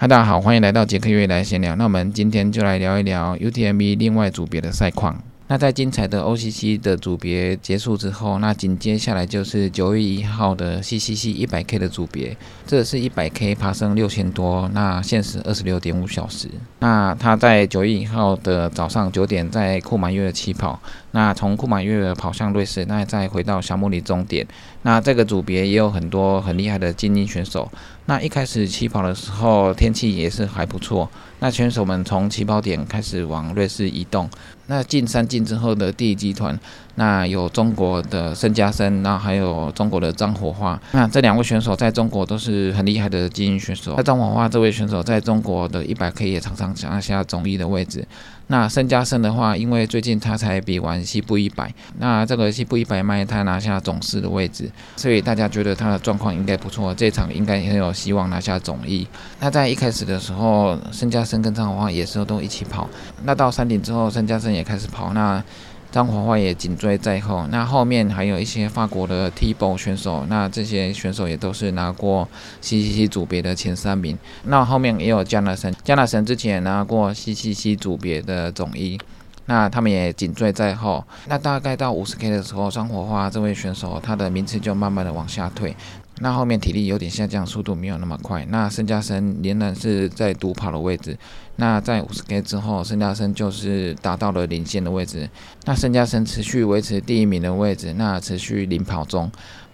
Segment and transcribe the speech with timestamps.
[0.00, 1.74] 嗨，大家好，欢迎来到杰克月来闲聊。
[1.74, 5.20] 那我们今天就来聊一聊 UTMB 另外组别的赛况。
[5.48, 16.48] 那在精彩的 OCC 的组别结束之后，那紧接下来就是九月一号的 CCC 一百 K 的组别，这是一百 K 爬升六千多，那限时二十六点五小时。
[16.78, 20.80] 那他在九月一号的早上九点在库马约的起跑，
[21.12, 24.46] 那从库马约跑向瑞士，那再回到小木里终点。
[24.82, 27.70] 那这个组别也有很多很厉害的精英选手。
[28.06, 31.08] 那一开始起跑的时候天气也是还不错，
[31.40, 34.28] 那选手们从起跑点开始往瑞士移动。
[34.66, 36.58] 那进三进之后的第一集团，
[36.96, 40.78] 那有中国的申嘉森，那还有中国的张火花。
[40.92, 43.94] 那这两位选手在中国都是很厉害的精英选手。
[43.96, 48.06] 那张火花这位选手在中国的一百 K 也常常抢下总一的位置。
[48.48, 59.06] 那申嘉森的话，因为最近他才比完西部一百，那这个西部一百迈他拿下总四的位置，所以大家觉得他的状况应该不错，这场应该很有希望拿下总一。
[59.38, 62.88] 那在一开始的时候，申嘉森跟张火花也是都一起跑。
[63.22, 65.42] 那到山顶之后，申嘉森也开始跑，那。
[65.90, 72.28] 张华华也紧追在后，那后面还有一些法国的 T b o 选手，那这些选手也都是拿过
[72.62, 74.16] CCC 组别的前三名。
[74.44, 78.98] 那后面也有加纳森，加纳森之前拿过 CCC 组别的总一，
[79.46, 81.02] 那他们也紧追在后。
[81.26, 85.74] 那大概到五十 K 的时候，张火花这位选手他的名次就慢慢的往下退。
[86.20, 88.44] 那后面体力有点下降，速度没有那么快。
[88.50, 91.16] 那申嘉森仍然是在独跑的位置。
[91.60, 95.28] 那在五十 K 之后，申嘉生就是达到了领先的位置。
[95.64, 99.28] 那申嘉生持续维持第一名的位置，那持续领跑中。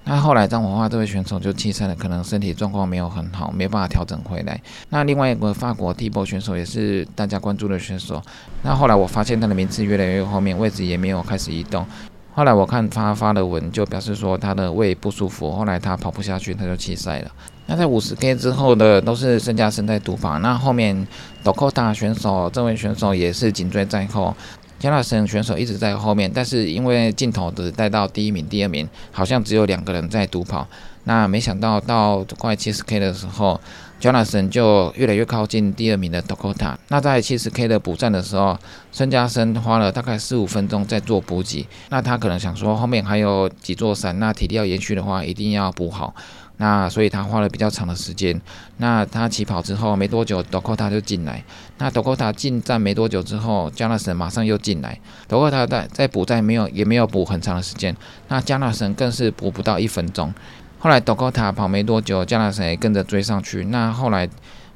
[0.04, 4.58] 那后来张文化这位选手就弃赛了，可能身体状况没有很好，没办法调整回来。
[4.88, 8.22] 那另外一个法国 T 波选手也是大家关注的选手。
[8.62, 11.86] 那后来我发现他的名次越来越后面，位置也没有开始移动。
[12.34, 17.30] 后来我看他发的文，就表示说他的胃不舒服，后来他跑不下去，他就弃赛了。
[17.66, 21.06] 那在五十 K 之后的都是身家身在独跑，那后面
[21.42, 24.34] 都扣大选手这位选手也是紧追在后，
[24.78, 30.66] 加纳森选手一直在后面，但是因为镜头只带到第一名、第二名，好像只有两个人在独跑。
[31.04, 33.60] 那没想到到快七十 K 的时候。
[34.00, 36.74] Jonathan 就越来越靠近第二名的 Dakota。
[36.88, 38.58] 那在七十 K 的补站的时候，
[38.92, 41.66] 孙家生花了大概四五分钟在做补给。
[41.88, 46.14] 那他可能想说后面还有几座山，那体力要延续的话，一定要补好。
[46.58, 48.40] 那所以他花了比较长的时间。
[48.76, 51.42] 那他起跑之后没多久，Dakota 就进来。
[51.78, 54.98] 那 Dakota 进站没多久之后，Jonathan 马上又进来。
[55.28, 57.96] Dakota 在在补在没有也没有补很长的时间。
[58.28, 60.32] 那 Jonathan 更是补不到一分钟。
[60.78, 63.64] 后来 Dokota 跑没多久，加纳森也跟着追上去。
[63.64, 64.28] 那后来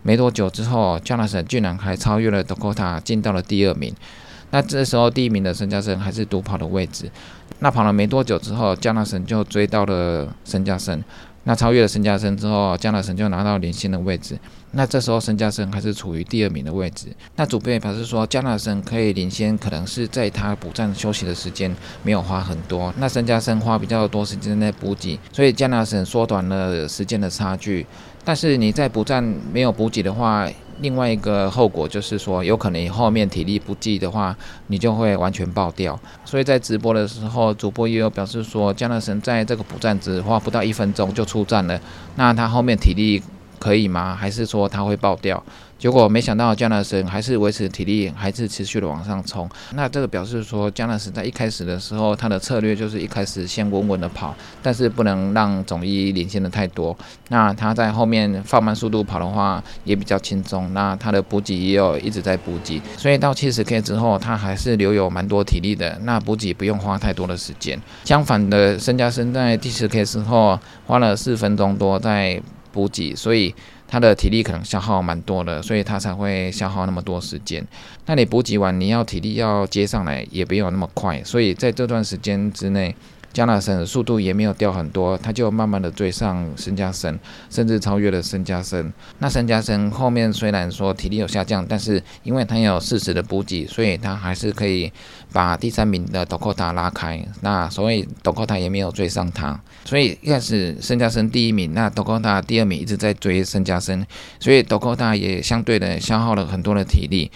[0.03, 3.94] 没多久之后，加纳森居然还超越了 Dokota，进到了第二名。
[4.50, 7.11] 那这时候第一名的申嘉森还是独跑的位置。
[7.59, 11.05] 那跑了没多久之后，加纳森就追到了申嘉森。
[11.48, 14.38] 那超越了申嘉森之后，加纳森就拿到领先的位置。
[14.72, 17.06] 那这时候申嘉森还是处于第二名的位置。
[17.36, 22.92] 那主编表示说，加纳森可以领先，可能是在他补站休息的时间没有花很多。
[22.98, 27.87] 那申嘉森花比较多时间在补给，所以加纳森缩短了时间的差距。
[28.22, 30.47] 但是你在补站没有补给的话，
[30.81, 34.37] 另外一个后果就是说，有可能你后面体力不济的话，
[34.69, 35.99] 你就会完全爆掉。
[36.25, 41.81] 所以在直播的时候，主播也有表示说，江乐神在这个补站只花不到一分钟就出站了，
[42.17, 43.22] 那他后面体力
[43.58, 44.14] 可以吗？
[44.14, 45.42] 还是说他会爆掉？
[45.78, 49.48] 结果没想到，加纳森还是维持体力，还是持续的往上冲。
[49.74, 56.96] 那这个表示说，加纳森在一开始的时候，他的策略就是一开始先稳稳的跑，但是不能让总一领先的太多。
[57.28, 60.75] 那他在后面放慢速度跑的话，也比较轻松。
[60.75, 65.96] 那他的补给也有一直在补给，所以到七十 K 之后，他还是留有蛮多体力的。
[66.02, 67.80] 那补给不用花太多的时间。
[68.04, 70.58] 相反的，申加森在第十 K 之后
[70.88, 72.42] 花了四分钟多在
[72.73, 73.55] 补给，所以。
[73.91, 77.67] 他的体力可能消耗蛮多的，所以他才会消耗那么多时间。
[78.05, 82.95] 那你补给完，你要体力要接上来，也没有那么快，所以在这段时间之内。
[83.33, 87.19] 加纳森的速度也没有掉很多，他就慢慢的追上申加森，
[87.50, 88.93] 甚至超越了申加森。
[89.19, 94.93] 那申加森后面虽然说体力有下降，但是因为他有适时的补给，所以他还是可以
[95.32, 97.25] 把第三名的 Dokota 拉开。
[97.43, 99.61] 那所以 Dokota 也没有追上他。
[99.85, 104.05] 所以一开始申加森第一名，那 Dokota 第二名一直在追申加森，
[104.41, 107.31] 所以 Dokota 也相对的消耗了很多的体力。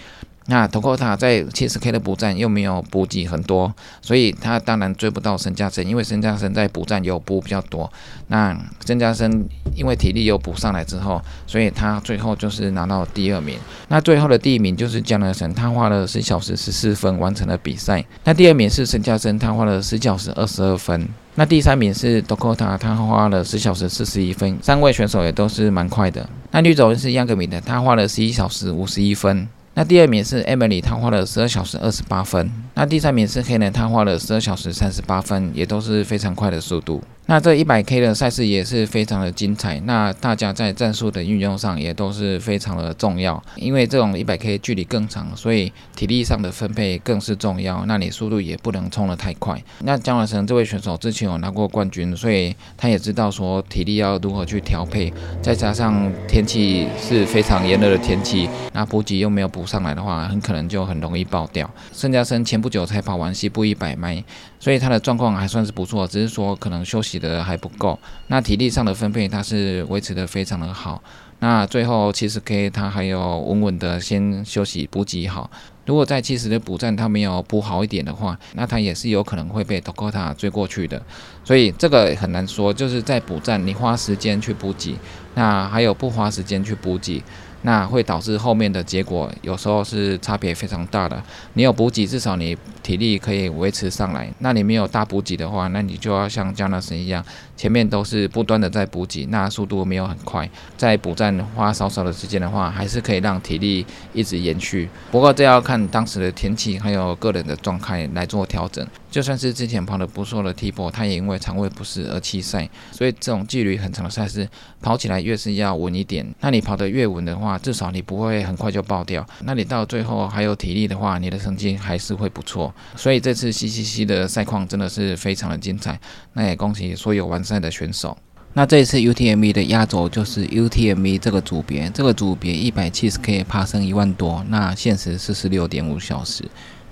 [0.47, 7.91] 那 Tokota 在七十 K 的补站又没有补给很多，所以他当然追不到申加生，因为申加生在补站有补比较多。
[8.27, 8.53] 那
[8.85, 13.57] 申加生因为体力又补上来之后，所以他最后就是拿到第二名。
[13.87, 18.03] 那最后的第一名就是江南神，他花了十小时十四分完成了比赛。
[18.25, 21.07] 那第二名是申加森，他花了十小时二十二分。
[21.35, 26.29] 那第三名是 Dakota，他花了十小时四十一分，三位选手也都是蛮快的。
[26.51, 29.47] 那女走人是亚格米的，他花了十一小时五十一分。
[29.75, 32.51] 那第二名是 Emily，他花了十二小时二十八分。
[32.75, 37.01] 那第三名是 Helen，他花了十二小时三十八分，也都是非常快的速度。
[37.25, 47.85] 那这一百 K 的赛事也是非常的精彩，那大家在战术的运用上也都是非常的重要，因为这种一百 K 距离更长，所以体力上的分配更是重要。
[47.85, 49.59] 那你速度也不能冲得太快。
[49.79, 55.11] 那江完成这位选手之前有拿过冠军，所以他也知道说体力要如何去调配，
[55.41, 61.67] 再加上天气是非常炎热的天气，那补给又没有补上来的话，很可能就很容易爆掉。
[61.93, 64.23] 盛嘉生前不久才跑完西部一百迈，
[64.59, 67.13] 所以他的状况还算是不错，只是说可能休息。
[67.23, 71.01] 的还不够，那体力上的分配它是维持的非常的好。
[71.39, 75.49] 那最后七十 K 他还有稳稳的先休息补给好。
[75.85, 81.01] 如果在七十的补站他没有补好一点的话，那他也是有可能会被 Dakota 追过去的。
[81.45, 84.97] 所以这个很难说，就是在补站你花时间去补给，
[85.35, 87.23] 那还有不花时间去补给。
[87.63, 91.21] 那会导致后面的结果有时候是差别非常大的。
[91.53, 94.31] 你有补给，至少你体力可以维持上来。
[94.39, 97.23] 那你没有大补给的话，那你就要像江纳森一样，
[97.57, 100.49] 前面都是不断的在补给，那速度没有很快。
[100.77, 104.89] 在补站花少少的时间的话，还是可以让体力一直延续。
[105.11, 108.85] 不过这要看当时的天气还有个人的状态来做调整。
[109.13, 112.67] 就算是之前跑的不错的 T 波，他也因为肠胃不适而弃赛。
[112.91, 114.49] 所以这种距离很长的赛事，
[114.81, 116.25] 跑起来越是要稳一点。
[116.39, 119.23] 那你跑得越稳的话，至少你不会很快就爆掉。
[119.43, 122.73] 那你到最后还有体力的话，你的成绩还是会不错。
[122.95, 125.99] 所以这次 CCC 的赛况真的是非常的精彩。
[126.33, 128.17] 那也恭喜所有完赛的选手。
[128.55, 136.43] 那这一次 UTMB 的压轴就是 UTMB 这个组别，这个组别一百七十 K 爬升一万多，那限时四十六点五小时。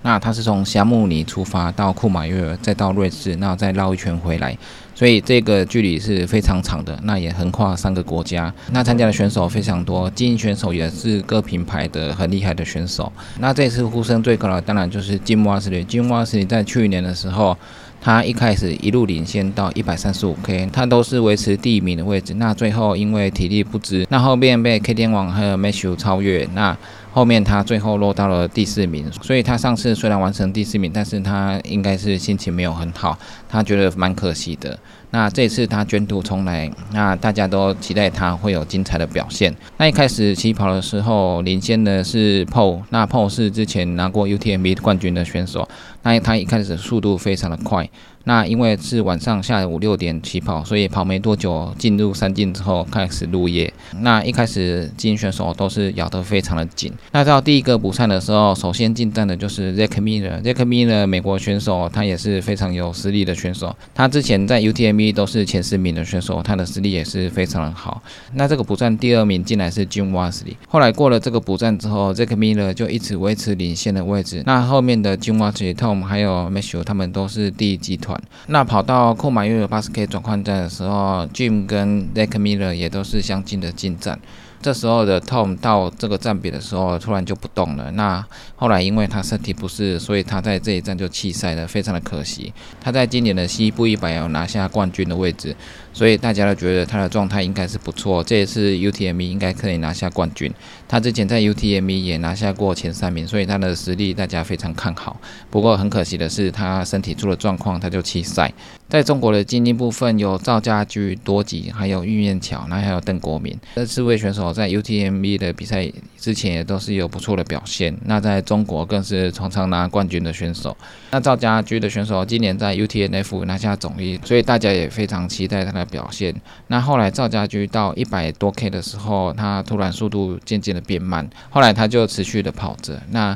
[0.04, 4.58] 那它是从霞慕尼出发到库马约尔，再到瑞士，那再绕一圈回来，
[4.96, 7.00] 所以这个距离是非常长的。
[7.04, 13.12] 那也横跨三个国家，那参加的选手非常多，精英选手也是各品牌的很厉害的选手。
[13.40, 17.56] 那这次呼声最高的当然就是金瓦斯里，金瓦斯里在去年的时候，
[18.02, 22.34] 他一开始一路领先到一百三十五 K，他都是维持第一名的位置。
[22.34, 26.76] 那最后因为体力不支，那后面被 K 天王还有 Matthew 超越，那。
[27.14, 33.20] 后面他最后落到了第四名，所以他上次虽然完成第四名，但是他应该是心情没有很好，
[33.50, 34.80] 他觉得蛮可惜的。
[35.12, 39.54] 那这次他卷土重来，那大家都期待他会有精彩的表现。
[39.78, 45.68] 那一开始起跑的时候，领先的是 Paul，那 Paul 是之前拿过 UTMB 冠军的选手，
[46.04, 47.90] 那他一开始速度非常的快。
[48.24, 53.74] 那因为是晚上下午六点起跑，所以跑没多久进入山径之后开始入夜。
[54.02, 56.94] 那一开始精英选手都是咬得非常的紧。
[57.12, 60.40] 那到第一个补赛的时候，首先进站的就是 Zack Miller。
[60.44, 63.76] Zack Miller 美国选手，他也是非常有实力的选手。
[63.96, 68.04] 他之前在 UTMB 都是前十名的选手，他的实力也是非常的好。
[68.34, 70.58] 那这个补站第二名进来是 Jim Wesley。
[70.68, 74.44] 后来过了这个补站之后，Zack Miller 就一直维持领先的位置。
[74.46, 78.22] 那后面的 Jim Wesley、Tom 还有 m a t h e w 他们都是第一集团。
[78.48, 84.20] 那跑到库马约尔八十 K 转换站的时候，Jim 跟 Zack Miller 也都是相近的进站。
[84.62, 87.90] 这时候的 Tom 到这个站点的时候，突然就不动了。
[87.92, 88.24] 那
[88.56, 92.54] 后来因为他身体不适，所以他在这一站就弃赛了，非常的可惜。
[92.80, 95.56] 他在今年的西部一百要拿下冠军的位置。
[95.94, 100.52] 所以大家都觉得他的状态应该是不错，这一次 UTME 应该可以拿下冠军。
[100.88, 105.20] 他之前在 UTME 也拿下过前三名，所以他的实力大家非常看好。
[105.50, 108.52] 不过很可惜的是，他身体出了状况，他就弃赛。
[108.90, 115.90] 在中国的精英部分，有赵家驹、多吉，还有玉燕桥，那还有邓国民这四位选手在 UTME 的比赛
[116.22, 117.94] 之前也都是有不错的表现。
[118.06, 120.78] 那在中国更是常常拿冠军的选手。
[121.12, 125.82] 那赵家驹的选手今年在 UTNF 拿下总一，所以大家也非常期待他的。
[125.92, 126.34] 表现。
[126.68, 133.02] 那后来赵家驹到一百多 K 的时候，他突然速度渐渐的变慢，后来他就持续的跑着。
[133.10, 133.36] 那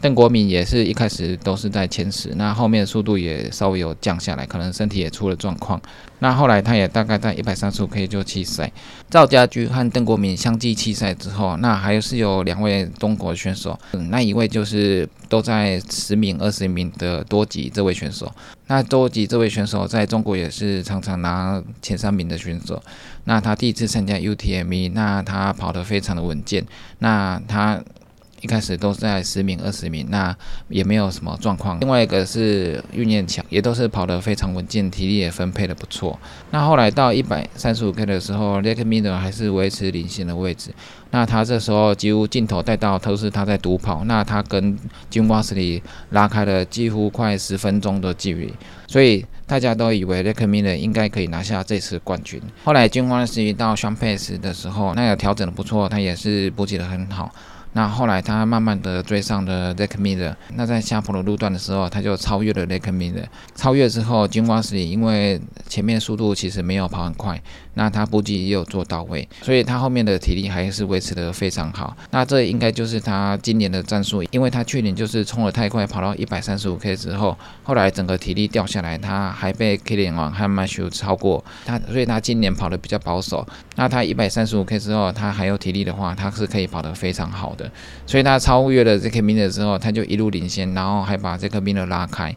[0.00, 5.80] 邓国敏也是一开始都是在前十，那后面速度也稍微有降下来，可能身体也出了状况。
[6.20, 8.72] 那后来他也大概在一百三十五 K 就弃赛。
[9.10, 13.78] 赵家驹和邓国敏相继弃赛之后，那还是有两位中国选手，
[14.08, 18.32] 那一位就是都在十名、二十名的多吉这位选手。
[18.68, 22.82] 那多吉这位选手在中国也是常常拿前三名的选手。
[23.24, 26.64] 那他第一次参加 UTME，那他跑得非常的稳健。
[27.00, 27.82] 那他。
[28.40, 30.34] 一开始都是在十名、二十名，那
[30.68, 31.78] 也没有什么状况。
[31.80, 36.18] 另外一个是运念强，也都是跑得非常稳健，体力也分配的不错。
[36.50, 40.70] 那后来到一百三十五 K 的时候 l e k m i n e r 还是维持领先的位置。
[41.12, 44.78] 那他这时候几乎镜头带到都是他在独跑，那他跟
[45.10, 48.54] 金瓦斯里拉开了几乎快十分钟的距离，
[48.86, 52.40] 所以大家都以为 l e k m i n e r 应该可以拿下这次冠军。
[52.64, 57.30] 后来金瓦斯里到 s h a m p a c e 的时候，那个调整的不错，他也是补给的很好。
[57.72, 63.24] 那后来他慢慢的追上了 Lake Miller，那在下坡的路段的时候，他就超越了 Lake Miller。
[63.54, 67.40] 超越之后，金瓜斯里因为前面速度其实没有跑很快，
[67.74, 71.96] 那他补给也有做到位，所以他后面的体力还是维持的非常好。
[72.10, 83.46] 那这应该就是他今年的战术，因为他去年就是冲的太快，跑到一百三十五 K 之后，后来整个体力掉下来，他还被 K 联王和 m a s h 超过他，所以他今年跑的比较保守。
[83.76, 87.59] 那他一百三十五 K 之后，他还有体力的话，他是可以跑得非常好的。
[88.06, 92.34] 所以他超越了这颗米勒之后，他就一路领先，然后还把这颗米勒拉开。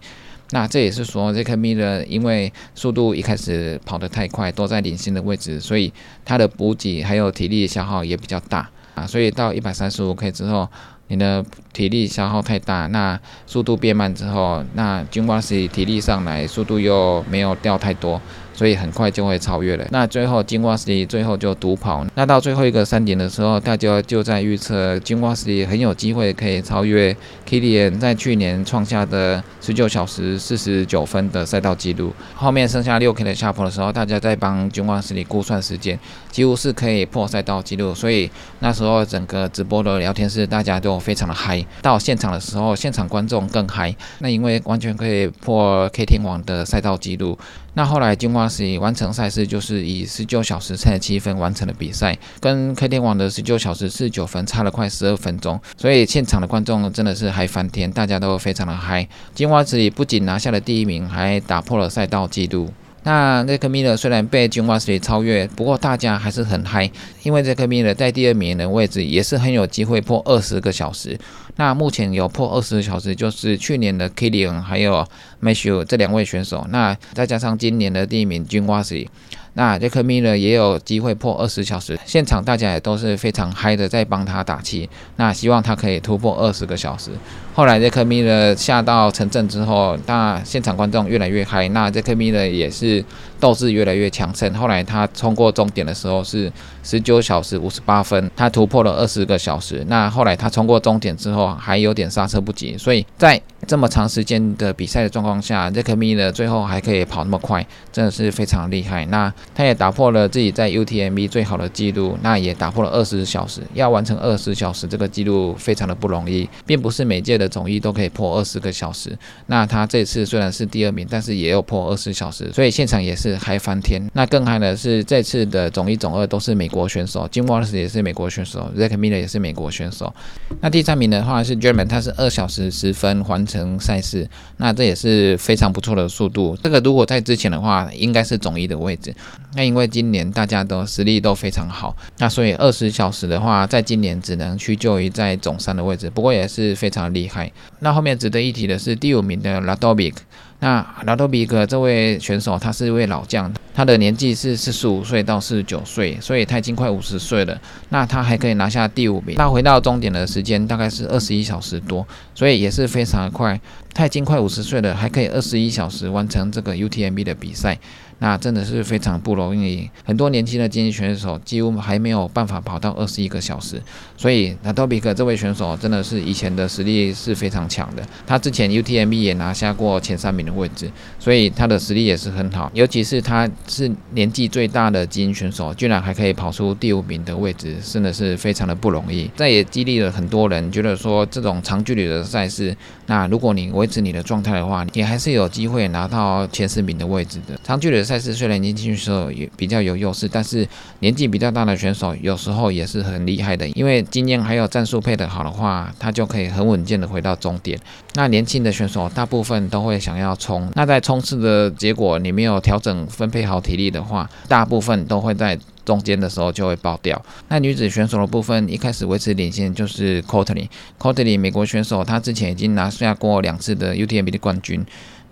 [0.51, 5.92] 那这也是说，这颗米勒因为速度一开始跑得太快，都在领先的位置，所以
[6.24, 9.08] 他的补给还有体力消耗也比较大啊。
[9.08, 10.70] 所以到一百三十五 K 之后，
[11.08, 18.22] 你的体力消耗太大，那速度变慢之后，那金瓜石体力上来，速度又没有掉太多。
[18.54, 19.86] 所以很快就会超越了。
[19.92, 22.06] 那最后金瓜石里最后就独跑。
[22.16, 32.14] 那到最后一个山顶的时候，大家就在预测金瓜石里很有机会可以超越 K T N 在去年创下的十九小时四十九分的赛道记录。
[32.36, 36.00] 后面剩下六 K 的下坡的时候，大家在帮金瓜石里估算时间，
[36.32, 37.94] 几乎是可以破赛道记录。
[37.94, 38.30] 所以
[38.60, 41.66] 那时候整个直播的聊天室大家都非常的嗨。
[41.82, 43.96] 到现场的时候，现场观众更嗨。
[44.20, 47.38] 那因为完全可以破 K 天王的赛道记录。
[47.75, 59.08] 那后来金瓜石完成赛事，就是以十九小时三十七分完成了比赛，跟 K 天王的十九小时四十九分差了快十二分钟，所以现场的观众真的是嗨翻天，大家都非常的嗨。
[59.34, 62.72] 金瓜石不仅拿下了第一名，还打破了赛道纪录。
[63.06, 66.89] 那这颗米勒虽然被金瓜石超越，不过大家还是很嗨，
[67.24, 71.20] 因为这颗米勒在第二名的位置也是很有机会破二十个小时。
[71.56, 75.08] 那目前有破二十小时，就是去年的 Killian 还有
[75.42, 79.08] Matthew 这两位选手，那再加上今年的第一名军瓜石。
[79.56, 84.90] 那这颗米呢也有机会破二十小时，现场大家也都是非常嗨的，在帮他打气。
[85.18, 87.12] 那希望他可以突破二十个小时。
[87.54, 93.04] 后来这颗米呢下到城镇之后，那现场观众越来越嗨，那这颗米呢也是
[93.40, 94.52] 斗志越来越强盛。
[94.56, 99.86] 后来他冲过终点的时候是十九小时五十八分，他突破了二十个小时。
[99.88, 109.05] 那后来他冲过终点之后还有点刹车不及，所以在这么长时间的比赛的状况下，这颗米呢最后还可以跑那么快，真的是非常厉害。
[109.05, 113.62] 那他也打破了自己在 UTMB 最好的记录，那也打破了二十小时。
[113.74, 119.17] 要完成二十小时这个记录，非常的不容易，并不是每届的总一都可以破二十个小时。
[119.48, 124.01] 那他这次虽然是第二名，但是也有破二十小时，所以现场也是嗨翻天。
[124.13, 130.13] 那更嗨的是这次的总一、总二都是美国选手，Jim Wallace 也是美国选手，Zack Miller 也是美国选手。
[130.62, 136.58] 那第三名的话是 German，他是二小时十分完成赛事，那这也是非常不错的速度。
[136.64, 139.14] 这个如果在之前的话，应该是总一的位置。
[139.56, 147.52] 那因为今年大家都实力都非常好，那所以二十小时的话，在今年只能屈就于在总三的位置，不过也是非常厉害。
[147.80, 150.22] 那后面值得一提的是第五名的拉多比克。
[150.63, 157.60] 那拉多比格这位选手，他是一位老将，他的年纪是四十五岁到四十九岁，所以他已经快五十岁了。
[157.89, 163.60] 那他还可以拿下第五名，那回到终点的时间大概是二十一小时多，所以也是非常快。
[163.93, 167.77] 他已经快五十岁了，还可以二十一小时完成这个 UTMB 的比赛。
[168.24, 173.82] 那真的是非常不容易，很多年轻的竞技选手几乎还没有办法跑到二十一个小时，
[174.15, 180.89] 所以纳多比克这位选手真的是以前的实力是非常强的，他之前 UTMB 也拿下过前三名的位置，
[181.20, 189.30] 所以他的实力也是很好，尤其是他是年纪最大的精英选手，居然还可以跑出第五名的位置，真的是非常的不容易。
[189.36, 192.74] 这也激励了很多人，觉得说这种长距离的赛事，
[193.08, 197.60] 那如果你维持你的状态的话，你还是有机会拿到前十名的位置的。
[197.65, 198.12] 长距离的赛。
[198.13, 200.67] 赛事虽然年轻选手也比较有优势，但是
[201.00, 203.67] 年纪比较大的选手有时候也是很厉害的。
[203.70, 207.79] 因为经验还有战术配得好的话，他就可以很稳健的回到终点。
[208.13, 217.20] 那年轻的选手大部分都会想要冲，那在冲刺的结果你没有调整分配好体力的话，大部分都会在中间的时候就会爆掉。
[217.48, 224.86] 那女子选手的部分一开始维持领先就是 c o t l y c o t l y 美国选手，她之前已经拿下过两次的 UTMB 的冠军。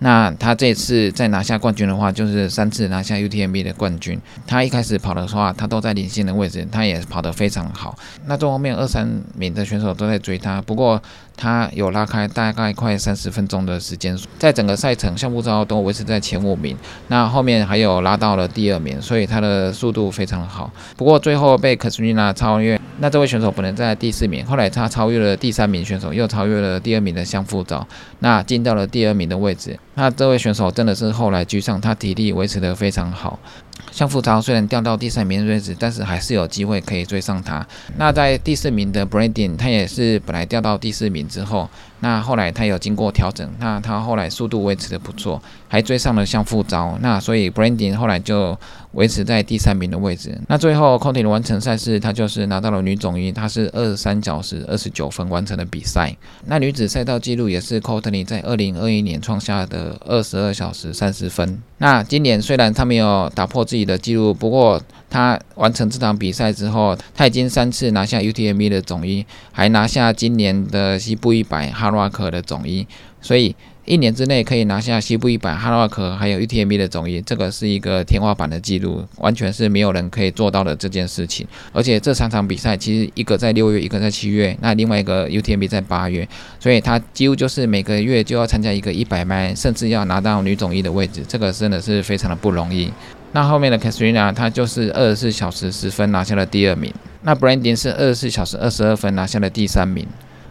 [0.03, 4.19] 那他这次再拿下冠军的话，就是三次拿下 UTMB 的冠军。
[4.47, 7.95] 他一开始跑的话，他都在领先的位置，他也跑得非常好。
[8.25, 10.99] 那中后面二三名的选手都在追他，不过
[11.37, 16.75] 他有拉开大概快三十分钟的时间，在整个赛程项目招都维持在前五名。
[17.09, 20.71] 那后面还有拉到了第二名，所以他的速度非常好。
[20.97, 27.85] 不过最后被 Katrina 超越，那这位选手本来在第四名，后来他超越了第三名选手，又超越了第二名的相夫昭，
[28.19, 29.77] 那进到了第二名的位置。
[29.95, 33.39] 那这位选手真的是后来居上，他体力维持得非常好。
[33.91, 37.65] 像富昭虽然掉到第三名位置，但是还是有机会可以追上他。
[37.97, 41.67] 那在第四名的 Brandon，他也是本来掉到第四名之后，
[42.01, 46.97] 那后来他有经过调整，那他后来速度维持的不错，还追上了像富超。
[46.99, 48.57] 那所以 Branding 后来就
[48.93, 50.37] 维持在第三名的位置。
[50.47, 56.15] 那最后 c o t i n 完成赛事，他就是拿到了女总一，他是二十三小时二十九分完成的比赛。
[56.47, 61.61] 那女子赛道记录也是 c o t i n 在二零二一年创下的二十二小时三十分。
[61.77, 64.81] 那今年虽然他没有打破自己的记录，不过
[65.11, 72.87] 他完成这场比赛之后，他已经三次拿下 UTMB 的总一，还拿下今年的西部一百哈罗克的总一，
[73.21, 73.55] 所以。
[73.83, 81.45] 一年之内可以拿下西部一百、哈罗克还有 UTMB 的总一，这个是一个天花板的记录，完全是没有人可以做到的这件事情。
[81.73, 86.25] 而且这三场比赛其实一个在六月，一个在七月，那另外一个 UTMB 在八月，
[86.59, 92.93] 所以他几乎就是每个月就要参加一个一百迈，甚至要拿到女总一的位置，这个真的是非常的不容易。
[93.33, 100.05] 那后面的 Katrina 她就是二十四小时十分拿下了第二名，那 Branding 是二十四小时二十二分拿下了第三名。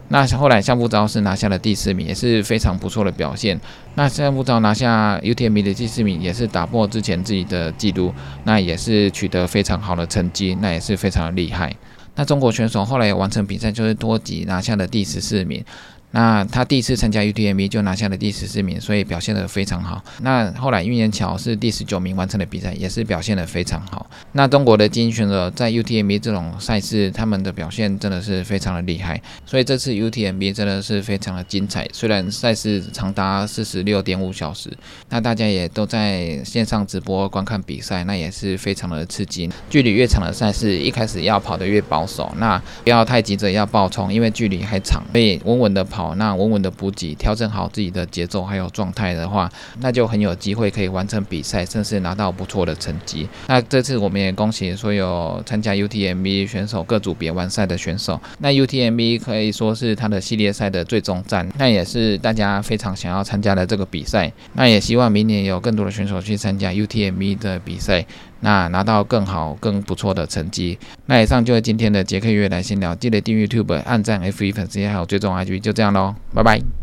[0.07, 3.57] 那后来相夫招是拿下了第四名，也是非常不错的表现。
[3.95, 11.73] 那相夫招拿下 UTMB 的第四名，也是打破之前自己的记录，那也是取得非常好的成绩，那也是非常的厉害。
[12.15, 15.63] 那中国选手后来完成比赛，就是多吉拿下了第十四名。
[16.11, 20.03] 那他第一次参加 UTMB 就拿下了第十四名，所以表现得非常好。
[20.21, 24.05] 那后来运言桥是第十九名完成的比赛，也是表现得非常好。
[24.33, 29.21] 那中国的精英选手在 UTMB 这种赛事，他们的表现真的是非常的厉害。
[29.45, 31.87] 所以这次 UTMB 真的是非常的精彩。
[31.93, 34.69] 虽然赛事长达四十六点五小时，
[35.09, 39.49] 那大家也都在线上直播观看比赛，那也是非常的刺激。
[39.69, 46.00] 距离越长的赛事，一开始要跑得越保守，那不要太急着要爆冲，因为距离还长，所以稳稳的跑。
[46.01, 49.47] 好，那稳稳的补给，调整好自己的节奏还有状态的话，
[49.81, 53.29] 那就很有机会可以完成比赛，甚至拿到不错的成绩。
[53.45, 58.19] 那这次我们也恭喜所有参加 UTMB 选手各组别完赛的选手。
[58.39, 64.31] 那 UTMB 可以说是他的系列赛的最终战，那也是大家非常想要参加的这个比赛。
[64.53, 68.03] 那也希望明年有更多的选手去参加 UTMB 的比赛。
[68.41, 70.77] 那拿到更好、更不错的成绩。
[71.05, 76.80] 那以上就是今天的杰克约来闲聊，记得订阅 YouTube、按赞 F 一粉丝页还有追踪 IG，就这样喽，拜拜。